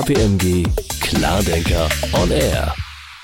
[0.00, 0.66] KPMG
[1.02, 2.74] Klardenker on Air.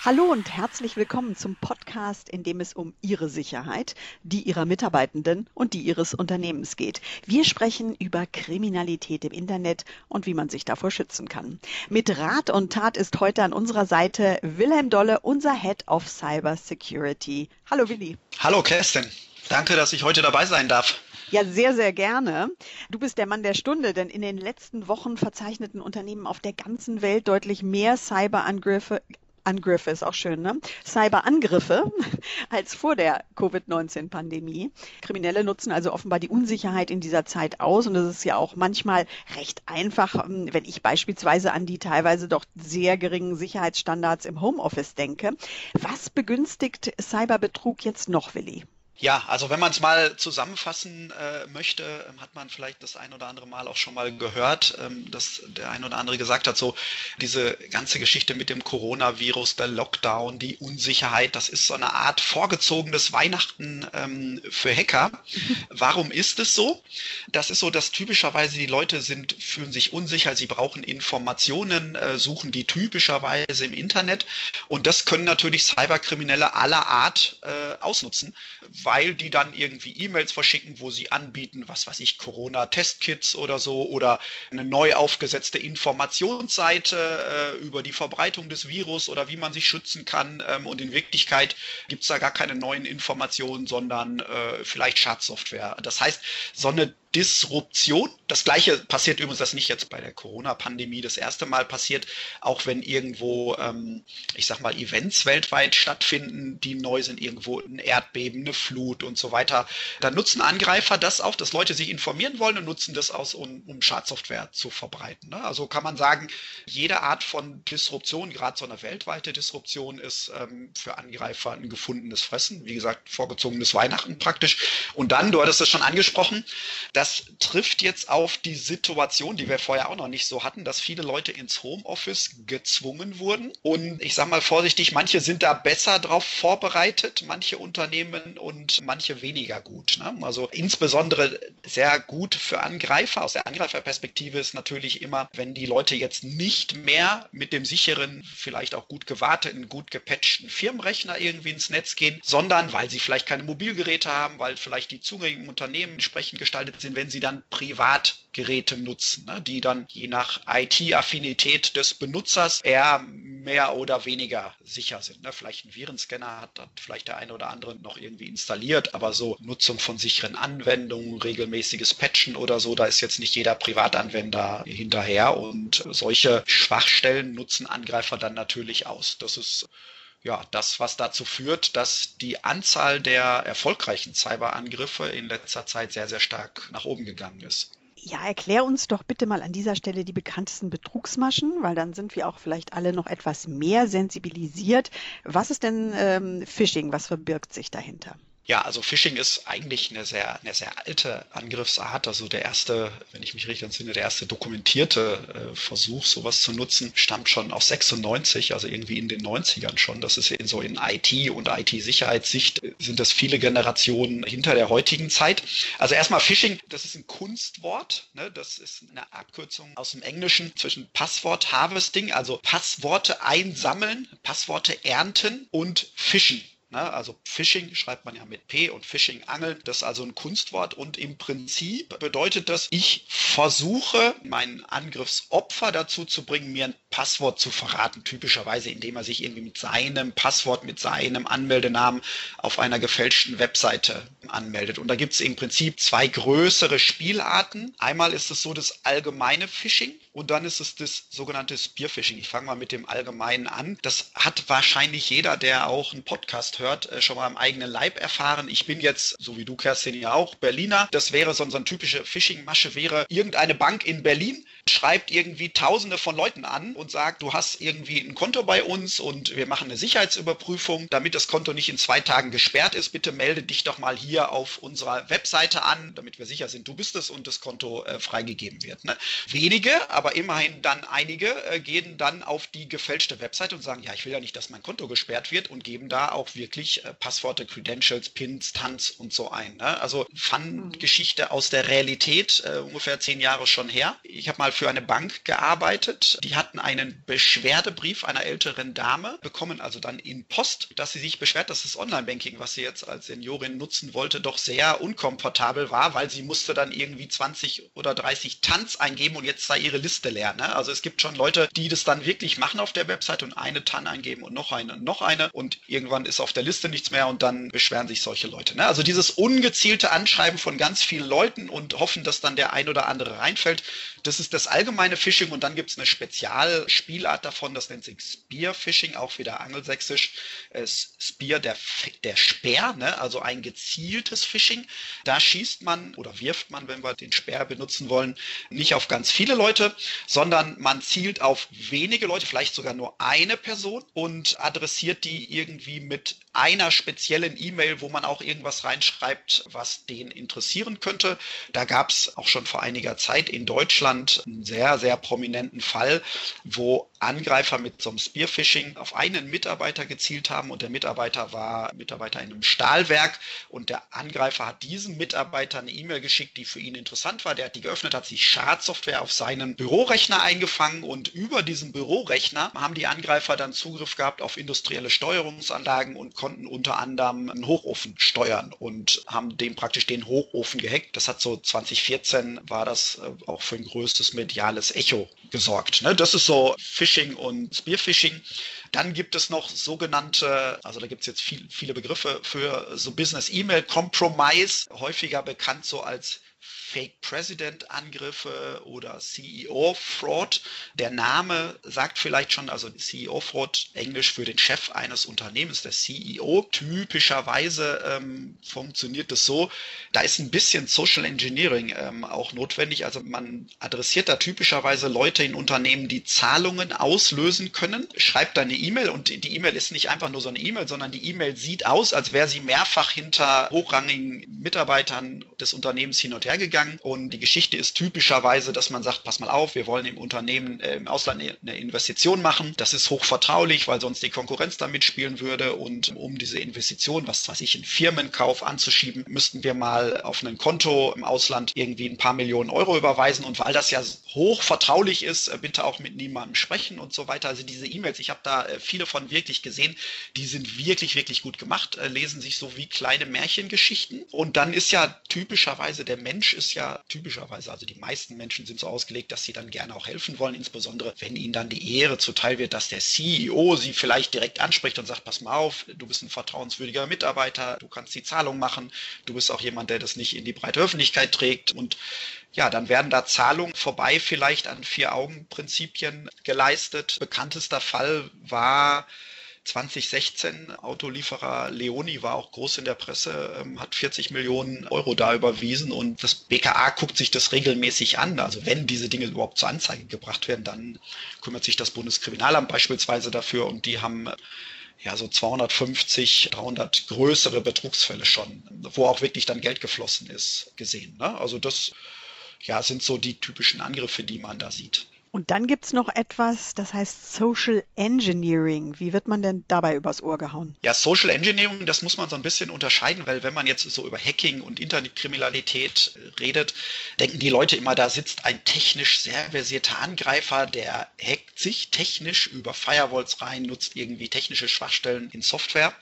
[0.04, 5.48] Hallo und herzlich willkommen zum Podcast, in dem es um Ihre Sicherheit, die Ihrer Mitarbeitenden
[5.54, 7.00] und die Ihres Unternehmens geht.
[7.24, 11.60] Wir sprechen über Kriminalität im Internet und wie man sich davor schützen kann.
[11.88, 16.58] Mit Rat und Tat ist heute an unserer Seite Wilhelm Dolle, unser Head of Cyber
[16.58, 17.48] Security.
[17.70, 18.18] Hallo Willi.
[18.40, 19.06] Hallo Kerstin.
[19.48, 21.00] Danke, dass ich heute dabei sein darf.
[21.30, 22.50] Ja, sehr, sehr gerne.
[22.90, 26.52] Du bist der Mann der Stunde, denn in den letzten Wochen verzeichneten Unternehmen auf der
[26.52, 29.02] ganzen Welt deutlich mehr Cyberangriffe,
[29.42, 30.60] Angriffe ist auch schön, ne?
[30.84, 31.90] Cyberangriffe
[32.50, 34.72] als vor der Covid-19-Pandemie.
[35.02, 38.56] Kriminelle nutzen also offenbar die Unsicherheit in dieser Zeit aus und es ist ja auch
[38.56, 39.06] manchmal
[39.36, 44.94] recht einfach, ähm, wenn ich beispielsweise an die teilweise doch sehr geringen Sicherheitsstandards im Homeoffice
[44.94, 45.36] denke.
[45.74, 48.64] Was begünstigt Cyberbetrug jetzt noch, Willi?
[48.98, 53.12] Ja, also wenn man es mal zusammenfassen äh, möchte, ähm, hat man vielleicht das ein
[53.12, 56.56] oder andere Mal auch schon mal gehört, ähm, dass der ein oder andere gesagt hat,
[56.56, 56.74] so
[57.20, 62.22] diese ganze Geschichte mit dem Coronavirus, der Lockdown, die Unsicherheit, das ist so eine Art
[62.22, 65.10] vorgezogenes Weihnachten ähm, für Hacker.
[65.68, 66.82] Warum ist es so?
[67.28, 72.16] Das ist so, dass typischerweise die Leute sind, fühlen sich unsicher, sie brauchen Informationen, äh,
[72.16, 74.24] suchen die typischerweise im Internet
[74.68, 78.34] und das können natürlich Cyberkriminelle aller Art äh, ausnutzen
[78.86, 83.88] weil die dann irgendwie E-Mails verschicken, wo sie anbieten, was weiß ich, Corona-Testkits oder so
[83.88, 84.20] oder
[84.52, 90.04] eine neu aufgesetzte Informationsseite äh, über die Verbreitung des Virus oder wie man sich schützen
[90.04, 90.40] kann.
[90.46, 91.56] Ähm, und in Wirklichkeit
[91.88, 95.76] gibt es da gar keine neuen Informationen, sondern äh, vielleicht Schadsoftware.
[95.82, 96.22] Das heißt,
[96.54, 98.10] so eine Disruption.
[98.28, 102.06] Das gleiche passiert übrigens, das nicht jetzt bei der Corona-Pandemie das erste Mal passiert,
[102.42, 107.78] auch wenn irgendwo, ähm, ich sag mal, Events weltweit stattfinden, die neu sind, irgendwo ein
[107.78, 109.66] Erdbeben, eine Flut und so weiter.
[110.00, 113.62] Dann nutzen Angreifer das auch, dass Leute sich informieren wollen und nutzen das aus, um,
[113.66, 115.30] um Schadsoftware zu verbreiten.
[115.30, 115.42] Ne?
[115.42, 116.28] Also kann man sagen,
[116.66, 122.22] jede Art von Disruption, gerade so eine weltweite Disruption, ist ähm, für Angreifer ein gefundenes
[122.22, 122.64] Fressen.
[122.64, 124.58] Wie gesagt, vorgezogenes Weihnachten praktisch.
[124.94, 126.44] Und dann, du hattest es schon angesprochen,
[126.92, 130.80] das trifft jetzt auf die Situation, die wir vorher auch noch nicht so hatten, dass
[130.80, 133.52] viele Leute ins Homeoffice gezwungen wurden.
[133.62, 139.22] Und ich sage mal vorsichtig, manche sind da besser drauf vorbereitet, manche Unternehmen und manche
[139.22, 139.98] weniger gut.
[139.98, 140.16] Ne?
[140.22, 143.24] Also insbesondere sehr gut für Angreifer.
[143.24, 148.24] Aus der Angreiferperspektive ist natürlich immer, wenn die Leute jetzt nicht mehr mit dem sicheren,
[148.24, 153.26] vielleicht auch gut gewarteten, gut gepatchten Firmenrechner irgendwie ins Netz gehen, sondern weil sie vielleicht
[153.26, 157.42] keine Mobilgeräte haben, weil vielleicht die Zugänge im Unternehmen entsprechend gestaltet sind, wenn sie dann
[158.36, 165.00] Privatgeräte nutzen, ne, die dann je nach IT-Affinität des Benutzers eher mehr oder weniger sicher
[165.00, 165.22] sind.
[165.22, 165.32] Ne.
[165.32, 169.38] Vielleicht ein Virenscanner hat, hat vielleicht der eine oder andere noch irgendwie installiert, aber so
[169.40, 175.36] Nutzung von sicheren Anwendungen, regelmäßiges Patchen oder so, da ist jetzt nicht jeder Privatanwender hinterher
[175.36, 179.16] und solche Schwachstellen nutzen Angreifer dann natürlich aus.
[179.18, 179.68] Das ist
[180.22, 186.08] ja, das, was dazu führt, dass die Anzahl der erfolgreichen Cyberangriffe in letzter Zeit sehr,
[186.08, 187.70] sehr stark nach oben gegangen ist.
[188.08, 192.14] Ja, erklär uns doch bitte mal an dieser Stelle die bekanntesten Betrugsmaschen, weil dann sind
[192.14, 194.92] wir auch vielleicht alle noch etwas mehr sensibilisiert.
[195.24, 196.92] Was ist denn ähm, Phishing?
[196.92, 198.14] Was verbirgt sich dahinter?
[198.48, 202.06] Ja, also Phishing ist eigentlich eine sehr, eine sehr alte Angriffsart.
[202.06, 206.52] Also der erste, wenn ich mich richtig entsinne, der erste dokumentierte äh, Versuch, sowas zu
[206.52, 210.00] nutzen, stammt schon aus 96, also irgendwie in den 90ern schon.
[210.00, 215.10] Das ist in so in IT und IT-Sicherheitssicht sind das viele Generationen hinter der heutigen
[215.10, 215.42] Zeit.
[215.78, 218.06] Also erstmal Phishing, das ist ein Kunstwort.
[218.14, 218.30] Ne?
[218.30, 225.48] Das ist eine Abkürzung aus dem Englischen zwischen Passwort Harvesting, also Passworte einsammeln, Passworte ernten
[225.50, 226.44] und Fischen.
[226.70, 226.92] Ne?
[226.92, 229.60] Also Phishing schreibt man ja mit P und Phishing Angeln.
[229.64, 236.04] Das ist also ein Kunstwort und im Prinzip bedeutet das, ich versuche meinen Angriffsopfer dazu
[236.04, 240.64] zu bringen, mir ein Passwort zu verraten, typischerweise indem er sich irgendwie mit seinem Passwort,
[240.64, 242.02] mit seinem Anmeldenamen
[242.38, 244.78] auf einer gefälschten Webseite anmeldet.
[244.78, 247.74] Und da gibt es im Prinzip zwei größere Spielarten.
[247.78, 252.16] Einmal ist es so das allgemeine Phishing und dann ist es das sogenannte Spearphishing.
[252.16, 253.78] Ich fange mal mit dem allgemeinen an.
[253.82, 258.00] Das hat wahrscheinlich jeder, der auch einen Podcast hört, äh, schon mal im eigenen Leib
[258.00, 258.48] erfahren.
[258.48, 260.88] Ich bin jetzt, so wie du Kerstin ja auch, Berliner.
[260.90, 265.96] Das wäre so, so eine typische Phishing-Masche wäre irgendeine Bank in Berlin schreibt irgendwie tausende
[265.96, 269.68] von Leuten an und sagt, du hast irgendwie ein Konto bei uns und wir machen
[269.68, 272.90] eine Sicherheitsüberprüfung, damit das Konto nicht in zwei Tagen gesperrt ist.
[272.90, 276.74] Bitte melde dich doch mal hier auf unserer Webseite an, damit wir sicher sind, du
[276.74, 278.84] bist es und das Konto äh, freigegeben wird.
[278.84, 278.96] Ne?
[279.28, 283.92] Wenige, aber immerhin dann einige, äh, gehen dann auf die gefälschte Webseite und sagen, ja,
[283.94, 286.84] ich will ja nicht, dass mein Konto gesperrt wird und geben da auch wirklich wirklich
[286.84, 289.56] äh, Passworte, Credentials, Pins, Tanz und so ein.
[289.56, 289.80] Ne?
[289.80, 293.96] Also Fun-Geschichte aus der Realität, äh, ungefähr zehn Jahre schon her.
[294.02, 296.18] Ich habe mal für eine Bank gearbeitet.
[296.24, 301.18] Die hatten einen Beschwerdebrief einer älteren Dame bekommen, also dann in Post, dass sie sich
[301.18, 305.94] beschwert, dass das Online-Banking, was sie jetzt als Seniorin nutzen wollte, doch sehr unkomfortabel war,
[305.94, 309.95] weil sie musste dann irgendwie 20 oder 30 Tanz eingeben und jetzt sei ihre Liste
[310.04, 310.34] leer.
[310.34, 310.54] Ne?
[310.54, 313.64] Also es gibt schon Leute, die das dann wirklich machen auf der Website und eine
[313.64, 316.90] TAN eingeben und noch eine und noch eine und irgendwann ist auf der Liste nichts
[316.90, 318.56] mehr und dann beschweren sich solche Leute.
[318.56, 318.66] Ne?
[318.66, 322.86] Also dieses ungezielte Anschreiben von ganz vielen Leuten und hoffen, dass dann der ein oder
[322.86, 323.62] andere reinfällt,
[324.02, 327.96] das ist das allgemeine Phishing und dann gibt es eine Spezialspielart davon, das nennt sich
[328.00, 330.12] Spear Phishing, auch wieder angelsächsisch.
[330.50, 331.56] Äh, Spear, der,
[332.04, 332.98] der Speer, ne?
[332.98, 334.66] also ein gezieltes Phishing.
[335.04, 338.16] Da schießt man oder wirft man, wenn wir den Speer benutzen wollen,
[338.50, 339.74] nicht auf ganz viele Leute,
[340.06, 345.80] sondern man zielt auf wenige Leute, vielleicht sogar nur eine Person und adressiert die irgendwie
[345.80, 351.18] mit einer speziellen E-Mail, wo man auch irgendwas reinschreibt, was den interessieren könnte.
[351.52, 356.02] Da gab es auch schon vor einiger Zeit in Deutschland einen sehr, sehr prominenten Fall,
[356.44, 361.74] wo Angreifer mit so einem Spearphishing auf einen Mitarbeiter gezielt haben und der Mitarbeiter war
[361.74, 363.18] Mitarbeiter in einem Stahlwerk
[363.48, 367.34] und der Angreifer hat diesem Mitarbeiter eine E-Mail geschickt, die für ihn interessant war.
[367.34, 372.52] Der hat die geöffnet, hat sich Schadsoftware auf seinen Bürorechner eingefangen und über diesen Bürorechner
[372.54, 377.94] haben die Angreifer dann Zugriff gehabt auf industrielle Steuerungsanlagen und konnten unter anderem einen Hochofen
[377.98, 380.96] steuern und haben dem praktisch den Hochofen gehackt.
[380.96, 385.82] Das hat so 2014 war das äh, auch für ein größtes mediales Echo gesorgt.
[385.82, 385.94] Ne?
[385.94, 388.20] Das ist so Phishing und Spearphishing.
[388.72, 392.90] Dann gibt es noch sogenannte, also da gibt es jetzt viel, viele Begriffe für so
[392.90, 396.20] Business E-Mail Compromise, häufiger bekannt so als
[396.76, 400.42] Fake President Angriffe oder CEO Fraud.
[400.74, 405.70] Der Name sagt vielleicht schon, also CEO Fraud, Englisch für den Chef eines Unternehmens, der
[405.70, 406.46] CEO.
[406.52, 409.50] Typischerweise ähm, funktioniert es so,
[409.92, 412.84] da ist ein bisschen Social Engineering ähm, auch notwendig.
[412.84, 418.52] Also man adressiert da typischerweise Leute in Unternehmen, die Zahlungen auslösen können, schreibt da eine
[418.52, 421.64] E-Mail und die E-Mail ist nicht einfach nur so eine E-Mail, sondern die E-Mail sieht
[421.64, 426.65] aus, als wäre sie mehrfach hinter hochrangigen Mitarbeitern des Unternehmens hin und her gegangen.
[426.82, 430.60] Und die Geschichte ist typischerweise, dass man sagt, pass mal auf, wir wollen im Unternehmen
[430.60, 432.54] äh, im Ausland eine Investition machen.
[432.56, 435.54] Das ist hochvertraulich, weil sonst die Konkurrenz da mitspielen würde.
[435.54, 440.38] Und um diese Investition, was weiß ich, in Firmenkauf anzuschieben, müssten wir mal auf ein
[440.38, 443.24] Konto im Ausland irgendwie ein paar Millionen Euro überweisen.
[443.24, 443.82] Und weil das ja
[444.14, 447.28] hochvertraulich ist, äh, bitte auch mit niemandem sprechen und so weiter.
[447.28, 449.76] Also diese E-Mails, ich habe da äh, viele von wirklich gesehen,
[450.16, 454.02] die sind wirklich, wirklich gut gemacht, äh, lesen sich so wie kleine Märchengeschichten.
[454.10, 458.60] Und dann ist ja typischerweise der Mensch ist ja typischerweise, also die meisten Menschen sind
[458.60, 461.98] so ausgelegt, dass sie dann gerne auch helfen wollen, insbesondere wenn ihnen dann die Ehre
[461.98, 465.86] zuteil wird, dass der CEO sie vielleicht direkt anspricht und sagt, pass mal auf, du
[465.86, 468.72] bist ein vertrauenswürdiger Mitarbeiter, du kannst die Zahlung machen,
[469.06, 471.76] du bist auch jemand, der das nicht in die breite Öffentlichkeit trägt und
[472.32, 476.98] ja, dann werden da Zahlungen vorbei vielleicht an Vier-Augen-Prinzipien geleistet.
[477.00, 478.86] Bekanntester Fall war
[479.46, 485.14] 2016 Autolieferer Leoni war auch groß in der Presse, ähm, hat 40 Millionen Euro da
[485.14, 488.18] überwiesen und das BKA guckt sich das regelmäßig an.
[488.18, 490.78] Also wenn diese Dinge überhaupt zur Anzeige gebracht werden, dann
[491.20, 494.10] kümmert sich das Bundeskriminalamt beispielsweise dafür und die haben
[494.82, 500.96] ja so 250, 300 größere Betrugsfälle schon, wo auch wirklich dann Geld geflossen ist, gesehen.
[500.98, 501.18] Ne?
[501.18, 501.72] Also das
[502.42, 504.86] ja, sind so die typischen Angriffe, die man da sieht.
[505.16, 508.74] Und dann gibt es noch etwas, das heißt Social Engineering.
[508.78, 510.56] Wie wird man denn dabei übers Ohr gehauen?
[510.62, 513.86] Ja, Social Engineering, das muss man so ein bisschen unterscheiden, weil wenn man jetzt so
[513.86, 516.52] über Hacking und Internetkriminalität äh, redet,
[517.00, 522.26] denken die Leute immer, da sitzt ein technisch sehr versierter Angreifer, der hackt sich technisch
[522.26, 525.74] über Firewalls rein, nutzt irgendwie technische Schwachstellen in Software.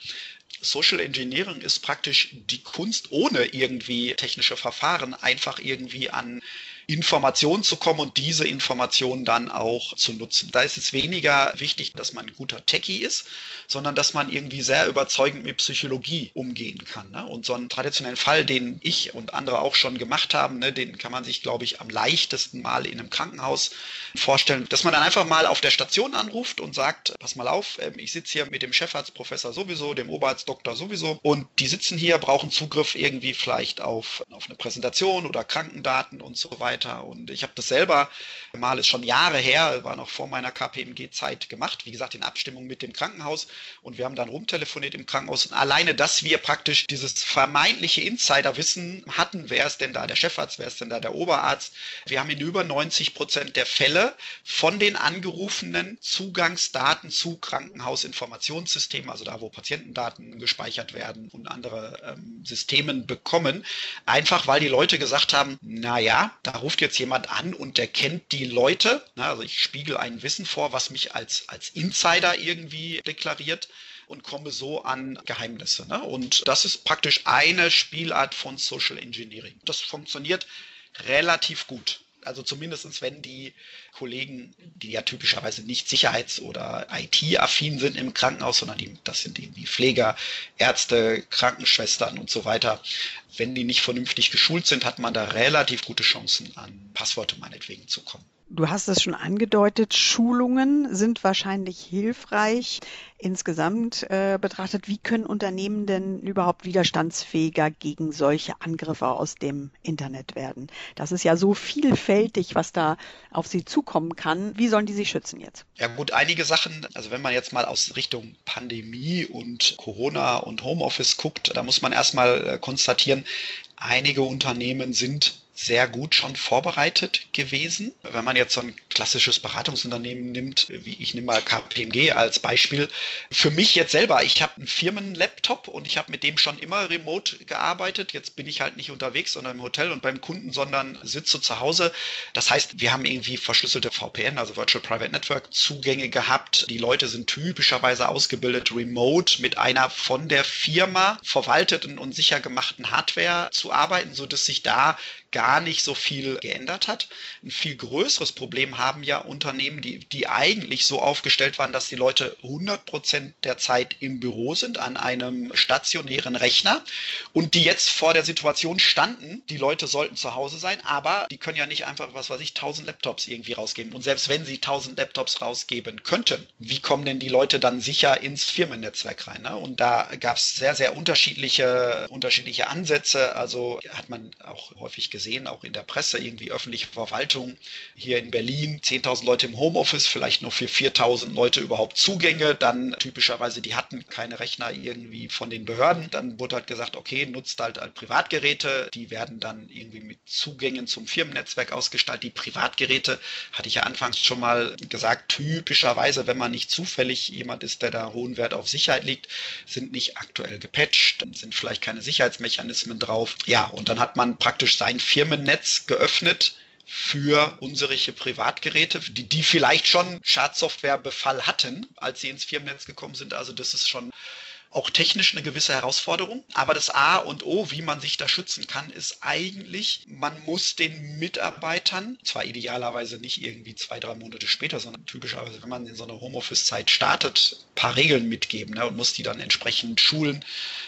[0.60, 6.40] Social Engineering ist praktisch die Kunst, ohne irgendwie technische Verfahren einfach irgendwie an
[6.86, 10.50] Informationen zu kommen und diese Informationen dann auch zu nutzen.
[10.52, 13.26] Da ist es weniger wichtig, dass man ein guter Techie ist,
[13.66, 17.10] sondern dass man irgendwie sehr überzeugend mit Psychologie umgehen kann.
[17.10, 17.24] Ne?
[17.26, 20.98] Und so einen traditionellen Fall, den ich und andere auch schon gemacht haben, ne, den
[20.98, 23.70] kann man sich, glaube ich, am leichtesten mal in einem Krankenhaus
[24.14, 27.78] vorstellen, dass man dann einfach mal auf der Station anruft und sagt, pass mal auf,
[27.80, 32.18] ähm, ich sitze hier mit dem Chefarztprofessor sowieso, dem Oberarztdoktor sowieso und die sitzen hier,
[32.18, 37.04] brauchen Zugriff irgendwie vielleicht auf, auf eine Präsentation oder Krankendaten und so weiter weiter.
[37.04, 38.10] Und ich habe das selber
[38.52, 42.66] mal, ist schon Jahre her, war noch vor meiner KPMG-Zeit gemacht, wie gesagt, in Abstimmung
[42.66, 43.46] mit dem Krankenhaus.
[43.82, 45.46] Und wir haben dann rumtelefoniert im Krankenhaus.
[45.46, 50.58] Und alleine, dass wir praktisch dieses vermeintliche Insiderwissen hatten, wer ist denn da der Chefarzt,
[50.58, 51.74] wer ist denn da der Oberarzt.
[52.06, 54.14] Wir haben in über 90 Prozent der Fälle
[54.44, 62.42] von den angerufenen Zugangsdaten zu Krankenhausinformationssystemen, also da, wo Patientendaten gespeichert werden und andere ähm,
[62.44, 63.64] Systemen bekommen,
[64.06, 67.86] einfach weil die Leute gesagt haben, na ja, da ruft jetzt jemand an und der
[67.86, 69.04] kennt die Leute.
[69.16, 73.68] Na, also ich spiegel ein Wissen vor, was mich als, als Insider irgendwie deklariert
[74.06, 75.86] und komme so an Geheimnisse.
[75.88, 76.02] Ne?
[76.02, 79.60] Und das ist praktisch eine Spielart von Social Engineering.
[79.66, 80.46] Das funktioniert
[81.06, 82.00] relativ gut.
[82.24, 83.52] Also zumindest wenn die
[83.92, 89.38] Kollegen, die ja typischerweise nicht sicherheits- oder IT-affin sind im Krankenhaus, sondern die, das sind
[89.38, 90.16] irgendwie Pfleger,
[90.58, 92.82] Ärzte, Krankenschwestern und so weiter.
[93.36, 97.88] Wenn die nicht vernünftig geschult sind, hat man da relativ gute Chancen, an Passworte meinetwegen
[97.88, 98.24] zu kommen.
[98.50, 102.80] Du hast es schon angedeutet, Schulungen sind wahrscheinlich hilfreich.
[103.16, 110.34] Insgesamt äh, betrachtet, wie können Unternehmen denn überhaupt widerstandsfähiger gegen solche Angriffe aus dem Internet
[110.34, 110.66] werden?
[110.94, 112.98] Das ist ja so vielfältig, was da
[113.30, 114.56] auf sie zukommen kann.
[114.58, 115.64] Wie sollen die sich schützen jetzt?
[115.76, 120.62] Ja gut, einige Sachen, also wenn man jetzt mal aus Richtung Pandemie und Corona und
[120.62, 123.24] Homeoffice guckt, da muss man erstmal äh, konstatieren,
[123.76, 127.94] einige Unternehmen sind sehr gut schon vorbereitet gewesen.
[128.02, 132.88] Wenn man jetzt so ein klassisches Beratungsunternehmen nimmt, wie ich nehme mal KPMG als Beispiel.
[133.30, 136.90] Für mich jetzt selber, ich habe einen Firmenlaptop und ich habe mit dem schon immer
[136.90, 138.12] remote gearbeitet.
[138.12, 141.60] Jetzt bin ich halt nicht unterwegs, sondern im Hotel und beim Kunden, sondern sitze zu
[141.60, 141.92] Hause.
[142.32, 146.66] Das heißt, wir haben irgendwie verschlüsselte VPN, also Virtual Private Network Zugänge gehabt.
[146.68, 152.90] Die Leute sind typischerweise ausgebildet remote mit einer von der Firma verwalteten und sicher gemachten
[152.90, 154.98] Hardware zu arbeiten, so dass sich da
[155.34, 157.08] gar nicht so viel geändert hat.
[157.42, 161.96] Ein viel größeres Problem haben ja Unternehmen, die, die eigentlich so aufgestellt waren, dass die
[161.96, 166.84] Leute 100 Prozent der Zeit im Büro sind an einem stationären Rechner
[167.32, 171.38] und die jetzt vor der Situation standen, die Leute sollten zu Hause sein, aber die
[171.38, 173.92] können ja nicht einfach, was weiß ich, 1000 Laptops irgendwie rausgeben.
[173.92, 178.20] Und selbst wenn sie 1000 Laptops rausgeben könnten, wie kommen denn die Leute dann sicher
[178.20, 179.42] ins Firmennetzwerk rein?
[179.42, 179.56] Ne?
[179.56, 183.34] Und da gab es sehr, sehr unterschiedliche, unterschiedliche Ansätze.
[183.34, 187.56] Also hat man auch häufig gesehen, gesehen, auch in der Presse, irgendwie öffentliche Verwaltung
[187.94, 192.94] hier in Berlin, 10.000 Leute im Homeoffice, vielleicht nur für 4.000 Leute überhaupt Zugänge, dann
[192.98, 197.58] typischerweise, die hatten keine Rechner irgendwie von den Behörden, dann wurde halt gesagt, okay, nutzt
[197.58, 202.24] halt, halt Privatgeräte, die werden dann irgendwie mit Zugängen zum Firmennetzwerk ausgestaltet.
[202.24, 203.18] Die Privatgeräte,
[203.52, 207.90] hatte ich ja anfangs schon mal gesagt, typischerweise, wenn man nicht zufällig jemand ist, der
[207.90, 209.28] da hohen Wert auf Sicherheit liegt,
[209.64, 213.36] sind nicht aktuell gepatcht, sind vielleicht keine Sicherheitsmechanismen drauf.
[213.46, 219.86] Ja, und dann hat man praktisch sein Firmennetz geöffnet für unsere Privatgeräte, die, die vielleicht
[219.86, 223.32] schon Schadsoftwarebefall hatten, als sie ins Firmennetz gekommen sind.
[223.32, 224.10] Also das ist schon
[224.74, 226.44] auch technisch eine gewisse Herausforderung.
[226.52, 230.74] Aber das A und O, wie man sich da schützen kann, ist eigentlich, man muss
[230.74, 235.94] den Mitarbeitern, zwar idealerweise nicht irgendwie zwei, drei Monate später, sondern typischerweise, wenn man in
[235.94, 240.44] so einer Homeoffice-Zeit startet, ein paar Regeln mitgeben ne, und muss die dann entsprechend schulen.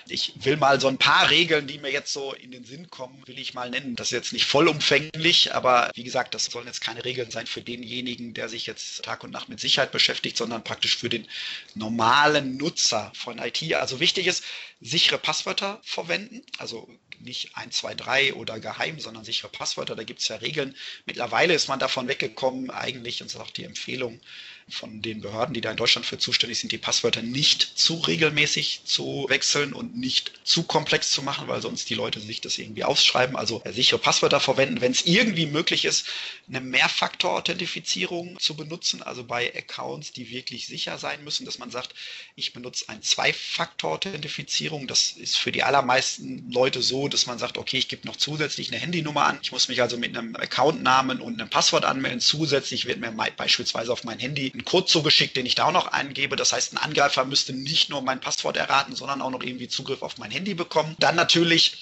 [0.08, 3.22] Ich will mal so ein paar Regeln, die mir jetzt so in den Sinn kommen,
[3.26, 3.94] will ich mal nennen.
[3.94, 7.62] Das ist jetzt nicht vollumfänglich, aber wie gesagt, das sollen jetzt keine Regeln sein für
[7.62, 11.28] denjenigen, der sich jetzt Tag und Nacht mit Sicherheit beschäftigt, sondern praktisch für den
[11.74, 14.44] normalen Nutzer von IT also wichtig ist,
[14.80, 19.96] sichere Passwörter verwenden, also nicht 1, 2, 3 oder geheim, sondern sichere Passwörter.
[19.96, 20.76] Da gibt es ja Regeln.
[21.06, 24.20] Mittlerweile ist man davon weggekommen, eigentlich, und das ist auch die Empfehlung,
[24.68, 28.80] von den Behörden, die da in Deutschland für zuständig sind, die Passwörter nicht zu regelmäßig
[28.84, 32.82] zu wechseln und nicht zu komplex zu machen, weil sonst die Leute sich das irgendwie
[32.82, 33.36] aufschreiben.
[33.36, 36.08] Also sichere Passwörter verwenden, wenn es irgendwie möglich ist,
[36.48, 41.94] eine Mehrfaktor-Authentifizierung zu benutzen, also bei Accounts, die wirklich sicher sein müssen, dass man sagt,
[42.34, 44.88] ich benutze ein Zwei-Faktor-Authentifizierung.
[44.88, 48.72] Das ist für die allermeisten Leute so, dass man sagt, okay, ich gebe noch zusätzlich
[48.72, 49.38] eine Handynummer an.
[49.42, 52.20] Ich muss mich also mit einem Accountnamen und einem Passwort anmelden.
[52.20, 55.88] Zusätzlich wird mir beispielsweise auf mein Handy einen Code zugeschickt, den ich da auch noch
[55.88, 56.34] eingebe.
[56.34, 60.02] Das heißt, ein Angreifer müsste nicht nur mein Passwort erraten, sondern auch noch irgendwie Zugriff
[60.02, 60.96] auf mein Handy bekommen.
[60.98, 61.76] Dann natürlich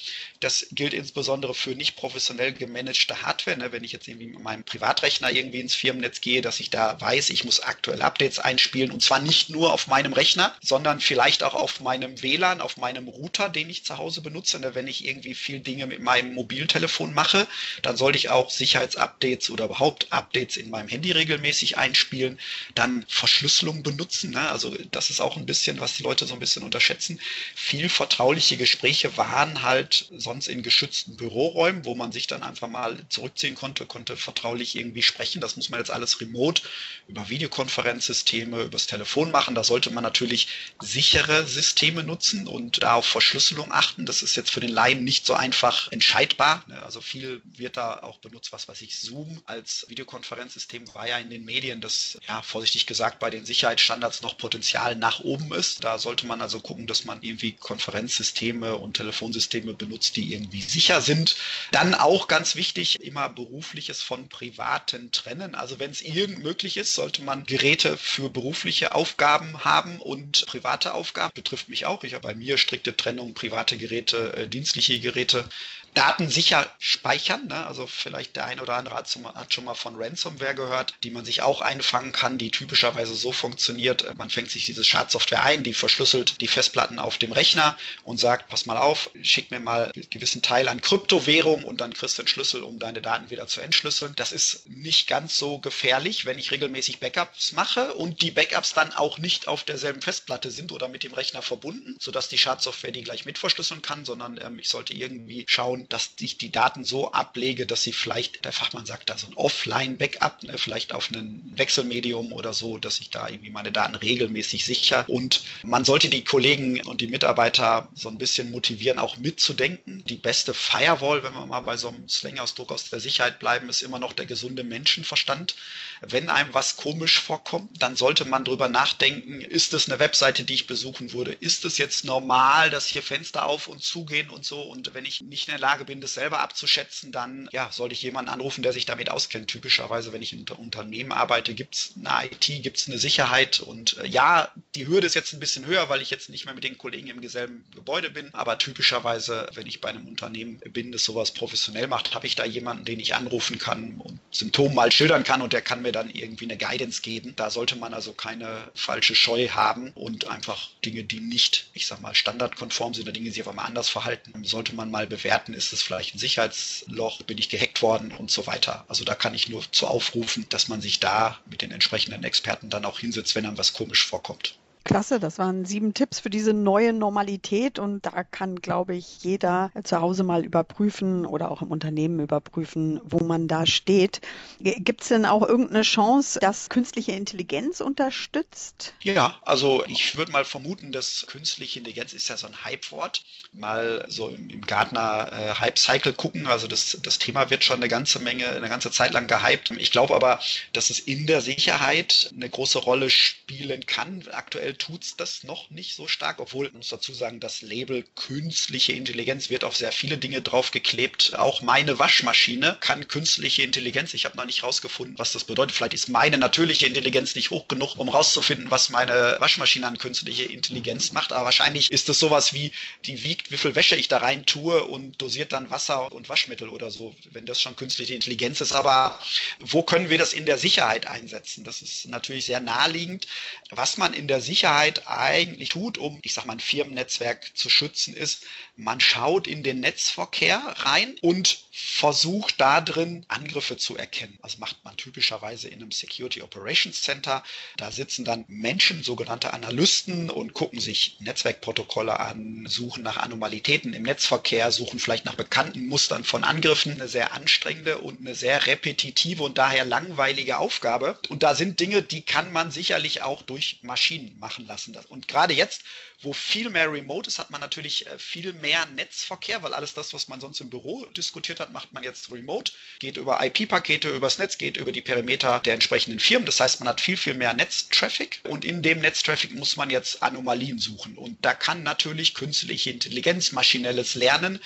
[0.44, 3.56] das gilt insbesondere für nicht professionell gemanagte Hardware.
[3.56, 3.72] Ne?
[3.72, 7.30] Wenn ich jetzt irgendwie mit meinem Privatrechner irgendwie ins Firmennetz gehe, dass ich da weiß,
[7.30, 11.54] ich muss aktuelle Updates einspielen und zwar nicht nur auf meinem Rechner, sondern vielleicht auch
[11.54, 14.58] auf meinem WLAN, auf meinem Router, den ich zu Hause benutze.
[14.58, 14.74] Ne?
[14.74, 17.46] Wenn ich irgendwie viel Dinge mit meinem Mobiltelefon mache,
[17.82, 22.38] dann sollte ich auch Sicherheitsupdates oder überhaupt Updates in meinem Handy regelmäßig einspielen.
[22.74, 24.30] Dann Verschlüsselung benutzen.
[24.30, 24.50] Ne?
[24.50, 27.20] Also das ist auch ein bisschen, was die Leute so ein bisschen unterschätzen.
[27.54, 32.98] Viel vertrauliche Gespräche waren halt sonst in geschützten Büroräumen, wo man sich dann einfach mal
[33.08, 35.40] zurückziehen konnte, konnte vertraulich irgendwie sprechen.
[35.40, 36.62] Das muss man jetzt alles remote
[37.06, 39.54] über Videokonferenzsysteme, übers Telefon machen.
[39.54, 40.48] Da sollte man natürlich
[40.80, 44.06] sichere Systeme nutzen und da auf Verschlüsselung achten.
[44.06, 46.64] Das ist jetzt für den Laien nicht so einfach entscheidbar.
[46.82, 51.30] Also viel wird da auch benutzt, was weiß ich, Zoom als Videokonferenzsystem war ja in
[51.30, 55.82] den Medien, das ja vorsichtig gesagt bei den Sicherheitsstandards noch Potenzial nach oben ist.
[55.82, 61.00] Da sollte man also gucken, dass man irgendwie Konferenzsysteme und Telefonsysteme benutzt, die irgendwie sicher
[61.00, 61.34] sind.
[61.72, 65.56] Dann auch ganz wichtig, immer berufliches von privaten trennen.
[65.56, 70.94] Also wenn es irgend möglich ist, sollte man Geräte für berufliche Aufgaben haben und private
[70.94, 71.32] Aufgaben.
[71.34, 72.04] Betrifft mich auch.
[72.04, 75.48] Ich habe bei mir strikte Trennung private Geräte, äh, dienstliche Geräte.
[75.94, 77.46] Daten sicher speichern.
[77.46, 77.66] Ne?
[77.66, 81.24] Also vielleicht der eine oder andere hat, hat, schon mal von Ransomware gehört, die man
[81.24, 84.16] sich auch einfangen kann, die typischerweise so funktioniert.
[84.18, 88.48] Man fängt sich diese Schadsoftware ein, die verschlüsselt die Festplatten auf dem Rechner und sagt,
[88.48, 92.22] pass mal auf, schick mir mal einen gewissen Teil an Kryptowährung und dann kriegst du
[92.22, 94.14] einen Schlüssel, um deine Daten wieder zu entschlüsseln.
[94.16, 98.92] Das ist nicht ganz so gefährlich, wenn ich regelmäßig Backups mache und die Backups dann
[98.92, 103.02] auch nicht auf derselben Festplatte sind oder mit dem Rechner verbunden, sodass die Schadsoftware die
[103.02, 107.12] gleich mit verschlüsseln kann, sondern ähm, ich sollte irgendwie schauen, dass ich die Daten so
[107.12, 111.52] ablege, dass sie vielleicht, der Fachmann sagt da so ein Offline-Backup, ne, vielleicht auf ein
[111.56, 115.04] Wechselmedium oder so, dass ich da irgendwie meine Daten regelmäßig sicher.
[115.08, 120.04] Und man sollte die Kollegen und die Mitarbeiter so ein bisschen motivieren, auch mitzudenken.
[120.06, 123.82] Die beste Firewall, wenn wir mal bei so einem Slang-Ausdruck aus der Sicherheit bleiben, ist
[123.82, 125.54] immer noch der gesunde Menschenverstand.
[126.00, 130.54] Wenn einem was komisch vorkommt, dann sollte man drüber nachdenken, ist es eine Webseite, die
[130.54, 131.32] ich besuchen würde?
[131.32, 134.62] Ist es jetzt normal, dass hier Fenster auf und zugehen und so?
[134.62, 137.94] Und wenn ich nicht in der Lage Lage bin, das selber abzuschätzen, dann ja, sollte
[137.94, 139.48] ich jemanden anrufen, der sich damit auskennt.
[139.48, 143.58] Typischerweise, wenn ich in einem Unternehmen arbeite, gibt es eine IT, gibt es eine Sicherheit
[143.58, 146.54] und äh, ja, die Hürde ist jetzt ein bisschen höher, weil ich jetzt nicht mehr
[146.54, 150.92] mit den Kollegen im selben Gebäude bin, aber typischerweise, wenn ich bei einem Unternehmen bin,
[150.92, 154.92] das sowas professionell macht, habe ich da jemanden, den ich anrufen kann und Symptome mal
[154.92, 157.32] schildern kann und der kann mir dann irgendwie eine Guidance geben.
[157.34, 162.00] Da sollte man also keine falsche Scheu haben und einfach Dinge, die nicht, ich sag
[162.00, 165.54] mal, standardkonform sind oder Dinge, die sich auf einmal anders verhalten, sollte man mal bewerten,
[165.66, 168.84] ist es vielleicht ein Sicherheitsloch, bin ich gehackt worden und so weiter.
[168.88, 172.70] Also da kann ich nur zu aufrufen, dass man sich da mit den entsprechenden Experten
[172.70, 174.58] dann auch hinsetzt, wenn einem was komisch vorkommt.
[174.84, 179.72] Klasse, das waren sieben Tipps für diese neue Normalität und da kann, glaube ich, jeder
[179.82, 184.20] zu Hause mal überprüfen oder auch im Unternehmen überprüfen, wo man da steht.
[184.60, 188.92] Gibt es denn auch irgendeine Chance, dass künstliche Intelligenz unterstützt?
[189.00, 193.24] Ja, also ich würde mal vermuten, dass künstliche Intelligenz ist ja so ein Hypewort.
[193.52, 196.46] Mal so im, im Gartner äh, Hype Cycle gucken.
[196.46, 199.70] Also das, das Thema wird schon eine ganze Menge, eine ganze Zeit lang gehypt.
[199.70, 200.40] Ich glaube aber,
[200.74, 204.22] dass es in der Sicherheit eine große Rolle spielen kann.
[204.30, 208.04] Aktuell tut es das noch nicht so stark, obwohl, ich muss dazu sagen, das Label
[208.14, 211.34] künstliche Intelligenz wird auf sehr viele Dinge draufgeklebt.
[211.38, 214.14] Auch meine Waschmaschine kann künstliche Intelligenz.
[214.14, 215.74] Ich habe noch nicht rausgefunden, was das bedeutet.
[215.76, 220.44] Vielleicht ist meine natürliche Intelligenz nicht hoch genug, um rauszufinden, was meine Waschmaschine an künstliche
[220.44, 221.32] Intelligenz macht.
[221.32, 222.72] Aber wahrscheinlich ist es sowas wie,
[223.06, 226.68] die wiegt, wie viel Wäsche ich da rein tue und dosiert dann Wasser und Waschmittel
[226.68, 228.72] oder so, wenn das schon künstliche Intelligenz ist.
[228.72, 229.18] Aber
[229.60, 231.64] wo können wir das in der Sicherheit einsetzen?
[231.64, 233.26] Das ist natürlich sehr naheliegend.
[233.70, 237.68] Was man in der Sicherheit Sicherheit eigentlich tut, um, ich sag mal, ein Firmennetzwerk zu
[237.68, 238.44] schützen, ist,
[238.76, 244.38] man schaut in den Netzverkehr rein und versucht da drin Angriffe zu erkennen.
[244.40, 247.44] Also macht man typischerweise in einem Security Operations Center.
[247.76, 254.04] Da sitzen dann Menschen, sogenannte Analysten und gucken sich Netzwerkprotokolle an, suchen nach Anomalitäten im
[254.04, 256.92] Netzverkehr, suchen vielleicht nach bekannten Mustern von Angriffen.
[256.92, 261.18] Eine sehr anstrengende und eine sehr repetitive und daher langweilige Aufgabe.
[261.28, 264.96] Und da sind Dinge, die kann man sicherlich auch durch Maschinen machen lassen.
[265.08, 265.82] Und gerade jetzt,
[266.22, 270.12] wo viel mehr Remote ist, hat man natürlich äh, viel mehr Netzverkehr, weil alles das,
[270.12, 274.38] was man sonst im Büro diskutiert hat, macht man jetzt remote, geht über IP-Pakete, übers
[274.38, 276.46] Netz, geht über die Perimeter der entsprechenden Firmen.
[276.46, 280.22] Das heißt, man hat viel, viel mehr Netztraffic und in dem Netztraffic muss man jetzt
[280.22, 281.16] Anomalien suchen.
[281.16, 284.60] Und da kann natürlich künstliche Intelligenz, maschinelles Lernen,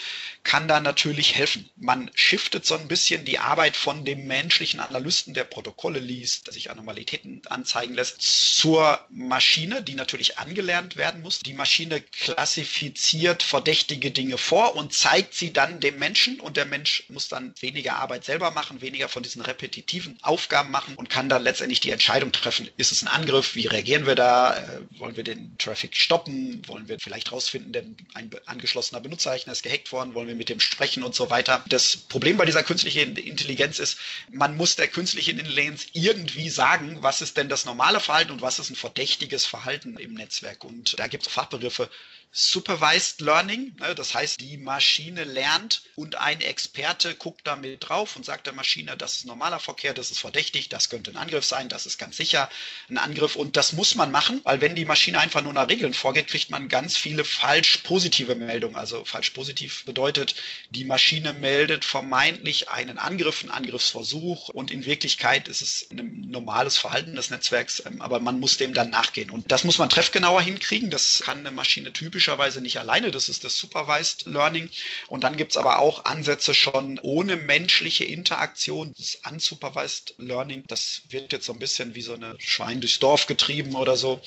[0.44, 1.68] kann da natürlich helfen.
[1.76, 6.54] Man shiftet so ein bisschen die Arbeit von dem menschlichen Analysten, der Protokolle liest, der
[6.54, 11.40] sich Anomalitäten anzeigen lässt, zur Maschine, Die natürlich angelernt werden muss.
[11.40, 16.40] Die Maschine klassifiziert verdächtige Dinge vor und zeigt sie dann dem Menschen.
[16.40, 20.94] Und der Mensch muss dann weniger Arbeit selber machen, weniger von diesen repetitiven Aufgaben machen
[20.96, 24.56] und kann dann letztendlich die Entscheidung treffen, ist es ein Angriff, wie reagieren wir da,
[24.56, 29.62] äh, wollen wir den Traffic stoppen, wollen wir vielleicht rausfinden, denn ein angeschlossener Benutzerrechner ist
[29.62, 31.64] gehackt worden, wollen wir mit dem sprechen und so weiter.
[31.68, 33.98] Das Problem bei dieser künstlichen Intelligenz ist,
[34.30, 38.58] man muss der künstlichen Intelligenz irgendwie sagen, was ist denn das normale Verhalten und was
[38.58, 40.64] ist ein verdächtiges Verhalten im Netzwerk.
[40.64, 41.90] Und da gibt es Fachbegriffe,
[42.30, 48.24] Supervised Learning, ne, das heißt, die Maschine lernt und ein Experte guckt damit drauf und
[48.24, 51.68] sagt der Maschine, das ist normaler Verkehr, das ist verdächtig, das könnte ein Angriff sein,
[51.68, 52.50] das ist ganz sicher
[52.90, 53.34] ein Angriff.
[53.34, 56.50] Und das muss man machen, weil wenn die Maschine einfach nur nach Regeln vorgeht, kriegt
[56.50, 58.76] man ganz viele falsch positive Meldungen.
[58.76, 60.34] Also falsch positiv bedeutet,
[60.70, 66.76] die Maschine meldet vermeintlich einen Angriff, einen Angriffsversuch und in Wirklichkeit ist es ein normales
[66.76, 69.30] Verhalten des Netzwerks, ähm, aber man muss dem dann nachgehen.
[69.30, 73.12] Und das muss man treffgenauer hinkriegen, das kann eine Maschine typisch typischerweise nicht alleine.
[73.12, 74.68] Das ist das Supervised Learning.
[75.06, 78.92] Und dann gibt es aber auch Ansätze schon ohne menschliche Interaktion.
[78.98, 83.26] Das Unsupervised Learning, das wird jetzt so ein bisschen wie so eine Schwein durchs Dorf
[83.26, 84.20] getrieben oder so.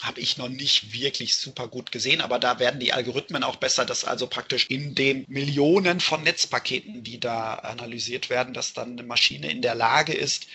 [0.00, 3.84] Habe ich noch nicht wirklich super gut gesehen, aber da werden die Algorithmen auch besser,
[3.84, 9.02] dass also praktisch in den Millionen von Netzpaketen, die da analysiert werden, dass dann eine
[9.02, 10.46] Maschine in der Lage ist,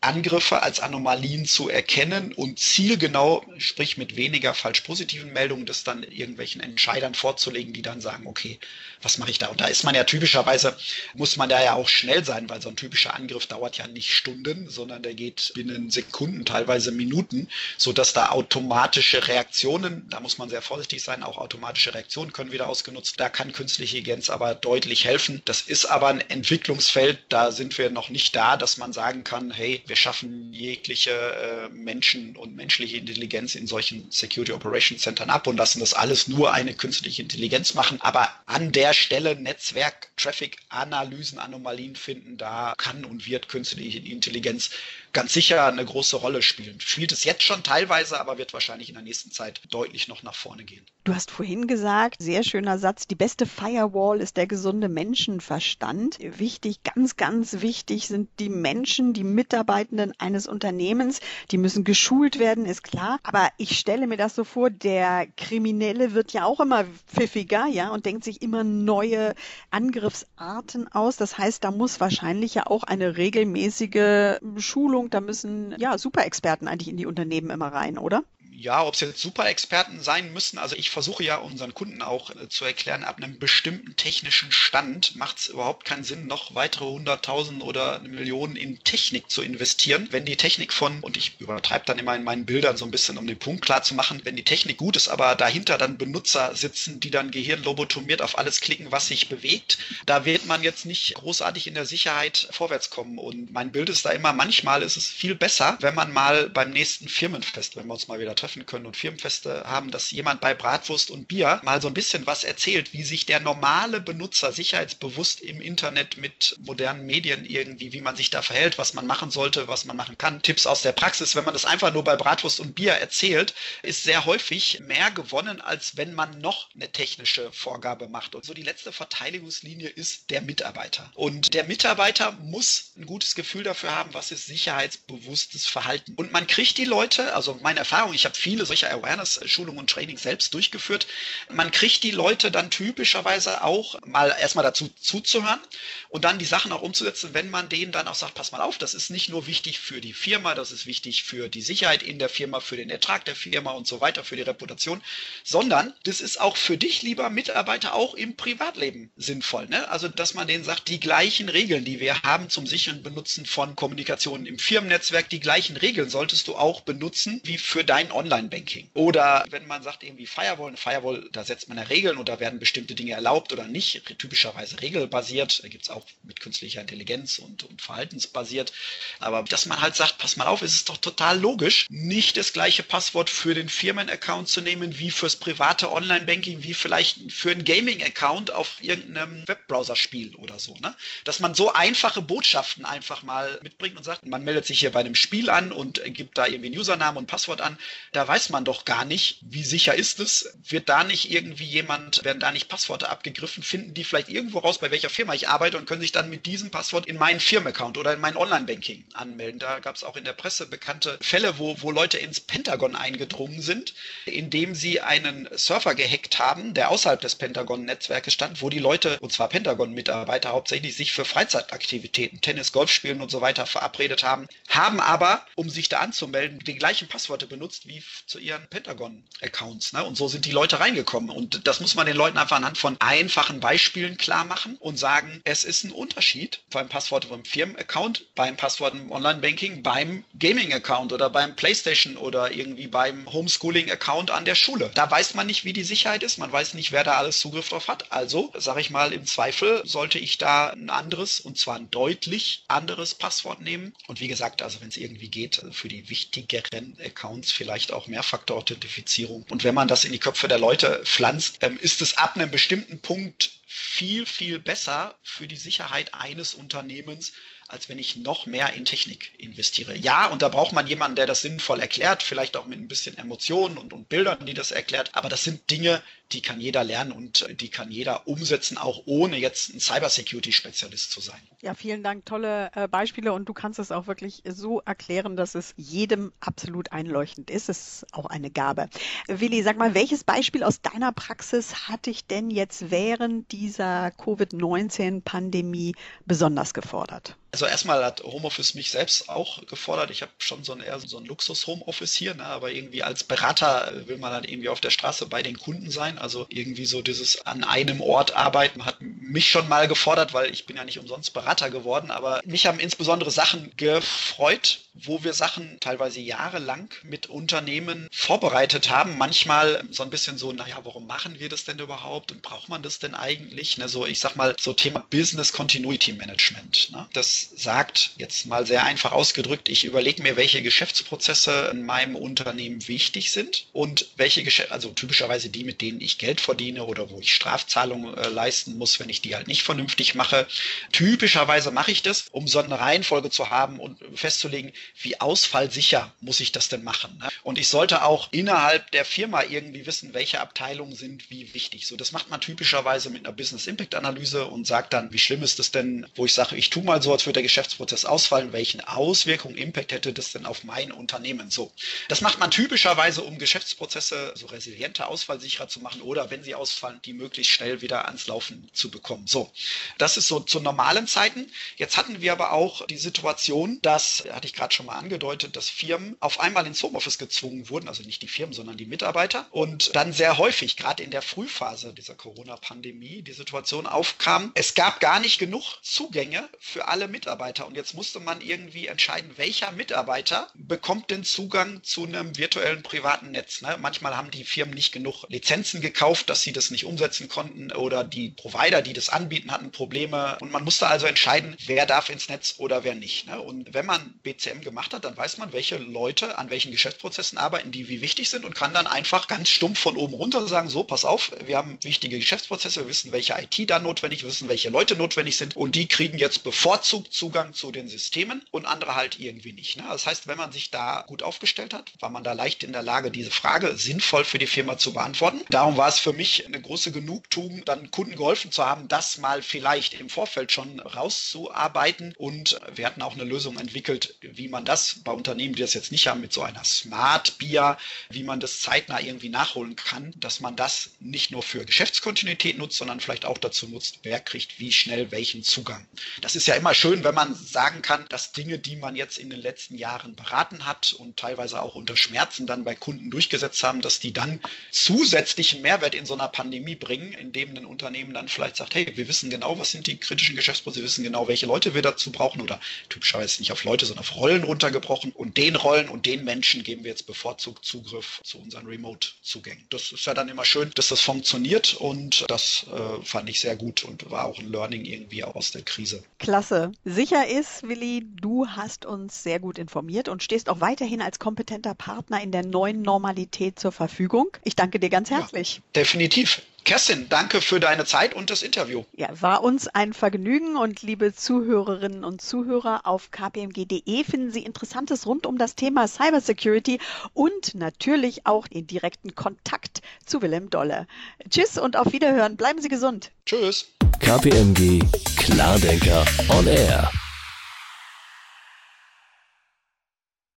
[0.00, 6.04] Angriffe als Anomalien zu erkennen und zielgenau, sprich mit weniger falsch positiven Meldungen, das dann
[6.04, 8.58] irgendwelchen Entscheidern vorzulegen, die dann sagen, okay,
[9.02, 9.48] was mache ich da?
[9.48, 10.76] Und da ist man ja typischerweise,
[11.14, 14.14] muss man da ja auch schnell sein, weil so ein typischer Angriff dauert ja nicht
[14.14, 20.38] Stunden, sondern der geht binnen Sekunden, teilweise Minuten, so dass da automatische Reaktionen, da muss
[20.38, 23.18] man sehr vorsichtig sein, auch automatische Reaktionen können wieder ausgenutzt.
[23.18, 25.42] Da kann künstliche Intelligenz aber deutlich helfen.
[25.46, 29.50] Das ist aber ein Entwicklungsfeld, da sind wir noch nicht da, dass man sagen kann,
[29.50, 35.46] hey, wir schaffen jegliche äh, Menschen und menschliche Intelligenz in solchen Security Operations Centern ab
[35.46, 38.00] und lassen das alles nur eine künstliche Intelligenz machen.
[38.00, 44.70] Aber an der Stelle Netzwerk, Traffic, Analysen, Anomalien finden, da kann und wird künstliche Intelligenz
[45.16, 46.78] ganz sicher eine große Rolle spielen.
[46.78, 50.34] Spielt es jetzt schon teilweise, aber wird wahrscheinlich in der nächsten Zeit deutlich noch nach
[50.34, 50.84] vorne gehen.
[51.04, 56.18] Du hast vorhin gesagt, sehr schöner Satz, die beste Firewall ist der gesunde Menschenverstand.
[56.20, 61.20] Wichtig, ganz, ganz wichtig sind die Menschen, die Mitarbeitenden eines Unternehmens.
[61.50, 63.18] Die müssen geschult werden, ist klar.
[63.22, 67.88] Aber ich stelle mir das so vor, der Kriminelle wird ja auch immer pfiffiger, ja,
[67.88, 69.34] und denkt sich immer neue
[69.70, 71.16] Angriffsarten aus.
[71.16, 76.66] Das heißt, da muss wahrscheinlich ja auch eine regelmäßige Schulung Punkt, da müssen ja Superexperten
[76.66, 78.24] eigentlich in die Unternehmen immer rein, oder?
[78.58, 82.48] Ja, ob es jetzt Super-Experten sein müssen, also ich versuche ja unseren Kunden auch äh,
[82.48, 87.62] zu erklären, ab einem bestimmten technischen Stand macht es überhaupt keinen Sinn, noch weitere hunderttausend
[87.62, 90.08] oder Millionen in Technik zu investieren.
[90.10, 93.18] Wenn die Technik von, und ich übertreibe dann immer in meinen Bildern so ein bisschen,
[93.18, 96.56] um den Punkt klar zu machen, wenn die Technik gut ist, aber dahinter dann Benutzer
[96.56, 101.14] sitzen, die dann gehirnlobotomiert auf alles klicken, was sich bewegt, da wird man jetzt nicht
[101.14, 103.18] großartig in der Sicherheit vorwärts kommen.
[103.18, 106.70] Und mein Bild ist da immer, manchmal ist es viel besser, wenn man mal beim
[106.70, 110.40] nächsten Firmenfest, wenn wir uns mal wieder treffen, treffen können und Firmenfeste haben, dass jemand
[110.40, 114.52] bei Bratwurst und Bier mal so ein bisschen was erzählt, wie sich der normale Benutzer
[114.52, 119.32] sicherheitsbewusst im Internet mit modernen Medien irgendwie, wie man sich da verhält, was man machen
[119.32, 120.42] sollte, was man machen kann.
[120.42, 124.04] Tipps aus der Praxis, wenn man das einfach nur bei Bratwurst und Bier erzählt, ist
[124.04, 128.36] sehr häufig mehr gewonnen, als wenn man noch eine technische Vorgabe macht.
[128.36, 131.10] Und so die letzte Verteidigungslinie ist der Mitarbeiter.
[131.14, 136.14] Und der Mitarbeiter muss ein gutes Gefühl dafür haben, was ist sicherheitsbewusstes Verhalten.
[136.14, 140.22] Und man kriegt die Leute, also meine Erfahrung, ich habe viele solcher Awareness-Schulungen und Trainings
[140.22, 141.06] selbst durchgeführt.
[141.50, 145.60] Man kriegt die Leute dann typischerweise auch mal erstmal dazu zuzuhören
[146.08, 148.78] und dann die Sachen auch umzusetzen, wenn man denen dann auch sagt, pass mal auf,
[148.78, 152.18] das ist nicht nur wichtig für die Firma, das ist wichtig für die Sicherheit in
[152.18, 155.02] der Firma, für den Ertrag der Firma und so weiter, für die Reputation,
[155.44, 159.66] sondern das ist auch für dich, lieber Mitarbeiter, auch im Privatleben sinnvoll.
[159.68, 159.88] Ne?
[159.90, 163.76] Also, dass man denen sagt, die gleichen Regeln, die wir haben zum sicheren Benutzen von
[163.76, 168.90] Kommunikation im Firmennetzwerk, die gleichen Regeln solltest du auch benutzen wie für dein Online-Banking.
[168.94, 172.40] Oder wenn man sagt, irgendwie Firewall, eine Firewall, da setzt man ja Regeln und da
[172.40, 175.62] werden bestimmte Dinge erlaubt oder nicht, typischerweise regelbasiert.
[175.62, 178.72] Da gibt es auch mit künstlicher Intelligenz und, und verhaltensbasiert.
[179.20, 182.52] Aber dass man halt sagt, pass mal auf, es ist doch total logisch, nicht das
[182.52, 187.64] gleiche Passwort für den Firmenaccount zu nehmen wie fürs private Online-Banking, wie vielleicht für einen
[187.64, 190.74] Gaming-Account auf irgendeinem Webbrowser-Spiel oder so.
[190.76, 190.94] Ne?
[191.24, 195.00] Dass man so einfache Botschaften einfach mal mitbringt und sagt, man meldet sich hier bei
[195.00, 197.78] einem Spiel an und gibt da irgendwie einen Username und Passwort an
[198.16, 200.56] da weiß man doch gar nicht, wie sicher ist es.
[200.66, 204.78] Wird da nicht irgendwie jemand, werden da nicht Passworte abgegriffen, finden die vielleicht irgendwo raus,
[204.78, 207.98] bei welcher Firma ich arbeite und können sich dann mit diesem Passwort in meinen Firmenaccount
[207.98, 209.58] oder in mein Online-Banking anmelden.
[209.58, 213.60] Da gab es auch in der Presse bekannte Fälle, wo, wo Leute ins Pentagon eingedrungen
[213.60, 213.92] sind,
[214.24, 219.30] indem sie einen Surfer gehackt haben, der außerhalb des Pentagon-Netzwerkes stand, wo die Leute, und
[219.30, 225.00] zwar Pentagon-Mitarbeiter hauptsächlich, sich für Freizeitaktivitäten, Tennis, Golf spielen und so weiter verabredet haben, haben
[225.00, 229.92] aber, um sich da anzumelden, die gleichen Passworte benutzt wie zu ihren Pentagon-Accounts.
[229.92, 230.04] Ne?
[230.04, 231.30] Und so sind die Leute reingekommen.
[231.30, 235.40] Und das muss man den Leuten einfach anhand von einfachen Beispielen klar machen und sagen,
[235.44, 241.30] es ist ein Unterschied beim Passwort im Firmenaccount, beim Passwort im Online-Banking, beim Gaming-Account oder
[241.30, 244.90] beim PlayStation oder irgendwie beim Homeschooling-Account an der Schule.
[244.94, 246.38] Da weiß man nicht, wie die Sicherheit ist.
[246.38, 248.12] Man weiß nicht, wer da alles Zugriff drauf hat.
[248.12, 252.64] Also, sage ich mal, im Zweifel sollte ich da ein anderes und zwar ein deutlich
[252.68, 253.94] anderes Passwort nehmen.
[254.06, 259.46] Und wie gesagt, also wenn es irgendwie geht, für die wichtigeren Accounts vielleicht auch Mehrfaktor-Authentifizierung.
[259.50, 262.50] Und wenn man das in die Köpfe der Leute pflanzt, ähm, ist es ab einem
[262.50, 267.32] bestimmten Punkt viel, viel besser für die Sicherheit eines Unternehmens,
[267.68, 269.96] als wenn ich noch mehr in Technik investiere.
[269.96, 273.18] Ja, und da braucht man jemanden, der das sinnvoll erklärt, vielleicht auch mit ein bisschen
[273.18, 275.10] Emotionen und, und Bildern, die das erklärt.
[275.14, 279.36] Aber das sind Dinge, die kann jeder lernen und die kann jeder umsetzen, auch ohne
[279.36, 281.40] jetzt ein Cybersecurity-Spezialist zu sein.
[281.62, 282.26] Ja, vielen Dank.
[282.26, 286.92] Tolle äh, Beispiele und du kannst es auch wirklich so erklären, dass es jedem absolut
[286.92, 287.68] einleuchtend ist.
[287.68, 288.88] Es ist auch eine Gabe.
[289.28, 295.94] Willi, sag mal, welches Beispiel aus deiner Praxis hat dich denn jetzt während dieser Covid-19-Pandemie
[296.24, 297.36] besonders gefordert?
[297.56, 300.10] Also erstmal hat Homeoffice mich selbst auch gefordert.
[300.10, 302.44] Ich habe schon so ein eher so ein Luxus-Homeoffice hier, ne?
[302.44, 306.15] aber irgendwie als Berater will man dann irgendwie auf der Straße bei den Kunden sein.
[306.18, 310.66] Also irgendwie so dieses an einem Ort arbeiten hat mich schon mal gefordert, weil ich
[310.66, 312.10] bin ja nicht umsonst Berater geworden.
[312.10, 319.18] Aber mich haben insbesondere Sachen gefreut, wo wir Sachen teilweise jahrelang mit Unternehmen vorbereitet haben.
[319.18, 322.82] Manchmal so ein bisschen so, naja, warum machen wir das denn überhaupt und braucht man
[322.82, 323.78] das denn eigentlich?
[323.78, 323.88] Ne?
[323.88, 326.90] So, ich sag mal, so Thema Business Continuity Management.
[326.92, 327.06] Ne?
[327.12, 332.86] Das sagt, jetzt mal sehr einfach ausgedrückt, ich überlege mir, welche Geschäftsprozesse in meinem Unternehmen
[332.88, 337.20] wichtig sind und welche Geschäfte, also typischerweise die, mit denen ich Geld verdiene oder wo
[337.20, 340.46] ich Strafzahlungen äh, leisten muss, wenn ich die halt nicht vernünftig mache.
[340.92, 346.40] Typischerweise mache ich das, um so eine Reihenfolge zu haben und festzulegen, wie ausfallsicher muss
[346.40, 347.18] ich das denn machen.
[347.18, 347.28] Ne?
[347.42, 351.86] Und ich sollte auch innerhalb der Firma irgendwie wissen, welche Abteilungen sind wie wichtig.
[351.86, 355.42] So, das macht man typischerweise mit einer Business Impact Analyse und sagt dann, wie schlimm
[355.42, 358.52] ist das denn, wo ich sage, ich tue mal so, als würde der Geschäftsprozess ausfallen,
[358.52, 361.50] welchen Auswirkungen, Impact hätte das denn auf mein Unternehmen?
[361.50, 361.72] So.
[362.08, 367.00] Das macht man typischerweise, um Geschäftsprozesse so resilienter, ausfallsicherer zu machen oder wenn sie ausfallen,
[367.04, 369.26] die möglichst schnell wieder ans Laufen zu bekommen.
[369.26, 369.50] So.
[369.98, 371.50] Das ist so zu normalen Zeiten.
[371.76, 375.70] Jetzt hatten wir aber auch die Situation, dass, hatte ich gerade schon mal angedeutet, dass
[375.70, 379.94] Firmen auf einmal ins Homeoffice gezwungen wurden, also nicht die Firmen, sondern die Mitarbeiter und
[379.94, 385.20] dann sehr häufig, gerade in der Frühphase dieser Corona-Pandemie, die Situation aufkam, es gab gar
[385.20, 387.66] nicht genug Zugänge für alle Mitarbeiter.
[387.66, 393.30] Und jetzt musste man irgendwie entscheiden, welcher Mitarbeiter bekommt denn Zugang zu einem virtuellen privaten
[393.30, 393.62] Netz.
[393.62, 393.76] Ne?
[393.80, 398.04] Manchmal haben die Firmen nicht genug Lizenzen gekauft, dass sie das nicht umsetzen konnten oder
[398.04, 400.36] die Provider, die das anbieten, hatten Probleme.
[400.40, 403.26] Und man musste also entscheiden, wer darf ins Netz oder wer nicht.
[403.26, 403.40] Ne?
[403.40, 407.70] Und wenn man BCM gemacht hat, dann weiß man, welche Leute an welchen Geschäftsprozessen arbeiten,
[407.70, 410.84] die wie wichtig sind und kann dann einfach ganz stumpf von oben runter sagen, so,
[410.84, 414.70] pass auf, wir haben wichtige Geschäftsprozesse, wir wissen, welche IT da notwendig, wir wissen, welche
[414.70, 419.18] Leute notwendig sind und die kriegen jetzt bevorzugt Zugang zu den Systemen und andere halt
[419.18, 419.76] irgendwie nicht.
[419.76, 419.84] Ne?
[419.88, 422.82] Das heißt, wenn man sich da gut aufgestellt hat, war man da leicht in der
[422.82, 425.40] Lage, diese Frage sinnvoll für die Firma zu beantworten.
[425.50, 429.42] Darum war es für mich eine große Genugtuung, dann Kunden geholfen zu haben, das mal
[429.42, 432.14] vielleicht im Vorfeld schon rauszuarbeiten.
[432.16, 435.92] Und wir hatten auch eine Lösung entwickelt, wie man das bei Unternehmen, die das jetzt
[435.92, 437.78] nicht haben, mit so einer Smart BIA,
[438.10, 442.78] wie man das zeitnah irgendwie nachholen kann, dass man das nicht nur für Geschäftskontinuität nutzt,
[442.78, 445.86] sondern vielleicht auch dazu nutzt, wer kriegt wie schnell welchen Zugang.
[446.20, 449.30] Das ist ja immer schön, wenn man sagen kann, dass Dinge, die man jetzt in
[449.30, 453.80] den letzten Jahren beraten hat und teilweise auch unter Schmerzen dann bei Kunden durchgesetzt haben,
[453.80, 458.54] dass die dann zusätzlichen Mehrwert in so einer Pandemie bringen, indem ein Unternehmen dann vielleicht
[458.54, 461.74] sagt, hey, wir wissen genau, was sind die kritischen Geschäftsprozesse, wir wissen genau, welche Leute
[461.74, 465.88] wir dazu brauchen oder typischerweise nicht auf Leute, sondern auf Rollen runtergebrochen und den Rollen
[465.88, 469.66] und den Menschen geben wir jetzt bevorzugt Zugriff zu unseren Remote-Zugängen.
[469.70, 473.56] Das ist ja dann immer schön, dass das funktioniert und das äh, fand ich sehr
[473.56, 476.04] gut und war auch ein Learning irgendwie aus der Krise.
[476.20, 476.70] Klasse.
[476.84, 481.74] Sicher ist, Willi, du hast uns sehr gut informiert und stehst auch weiterhin als kompetenter
[481.74, 484.28] Partner in der neuen Normalität zur Verfügung.
[484.44, 485.55] Ich danke dir ganz herzlich.
[485.55, 486.42] Ja, definitiv.
[486.66, 488.82] Kerstin, danke für deine Zeit und das Interview.
[488.96, 495.06] Ja, war uns ein Vergnügen und liebe Zuhörerinnen und Zuhörer auf kpmg.de finden Sie Interessantes
[495.06, 496.80] rund um das Thema Cybersecurity
[497.14, 500.88] und natürlich auch den direkten Kontakt zu Willem Dolle.
[501.30, 502.36] Tschüss und auf Wiederhören.
[502.36, 503.12] Bleiben Sie gesund.
[503.26, 503.68] Tschüss.
[504.00, 504.80] KPMG
[505.16, 506.90] Klardenker on Air.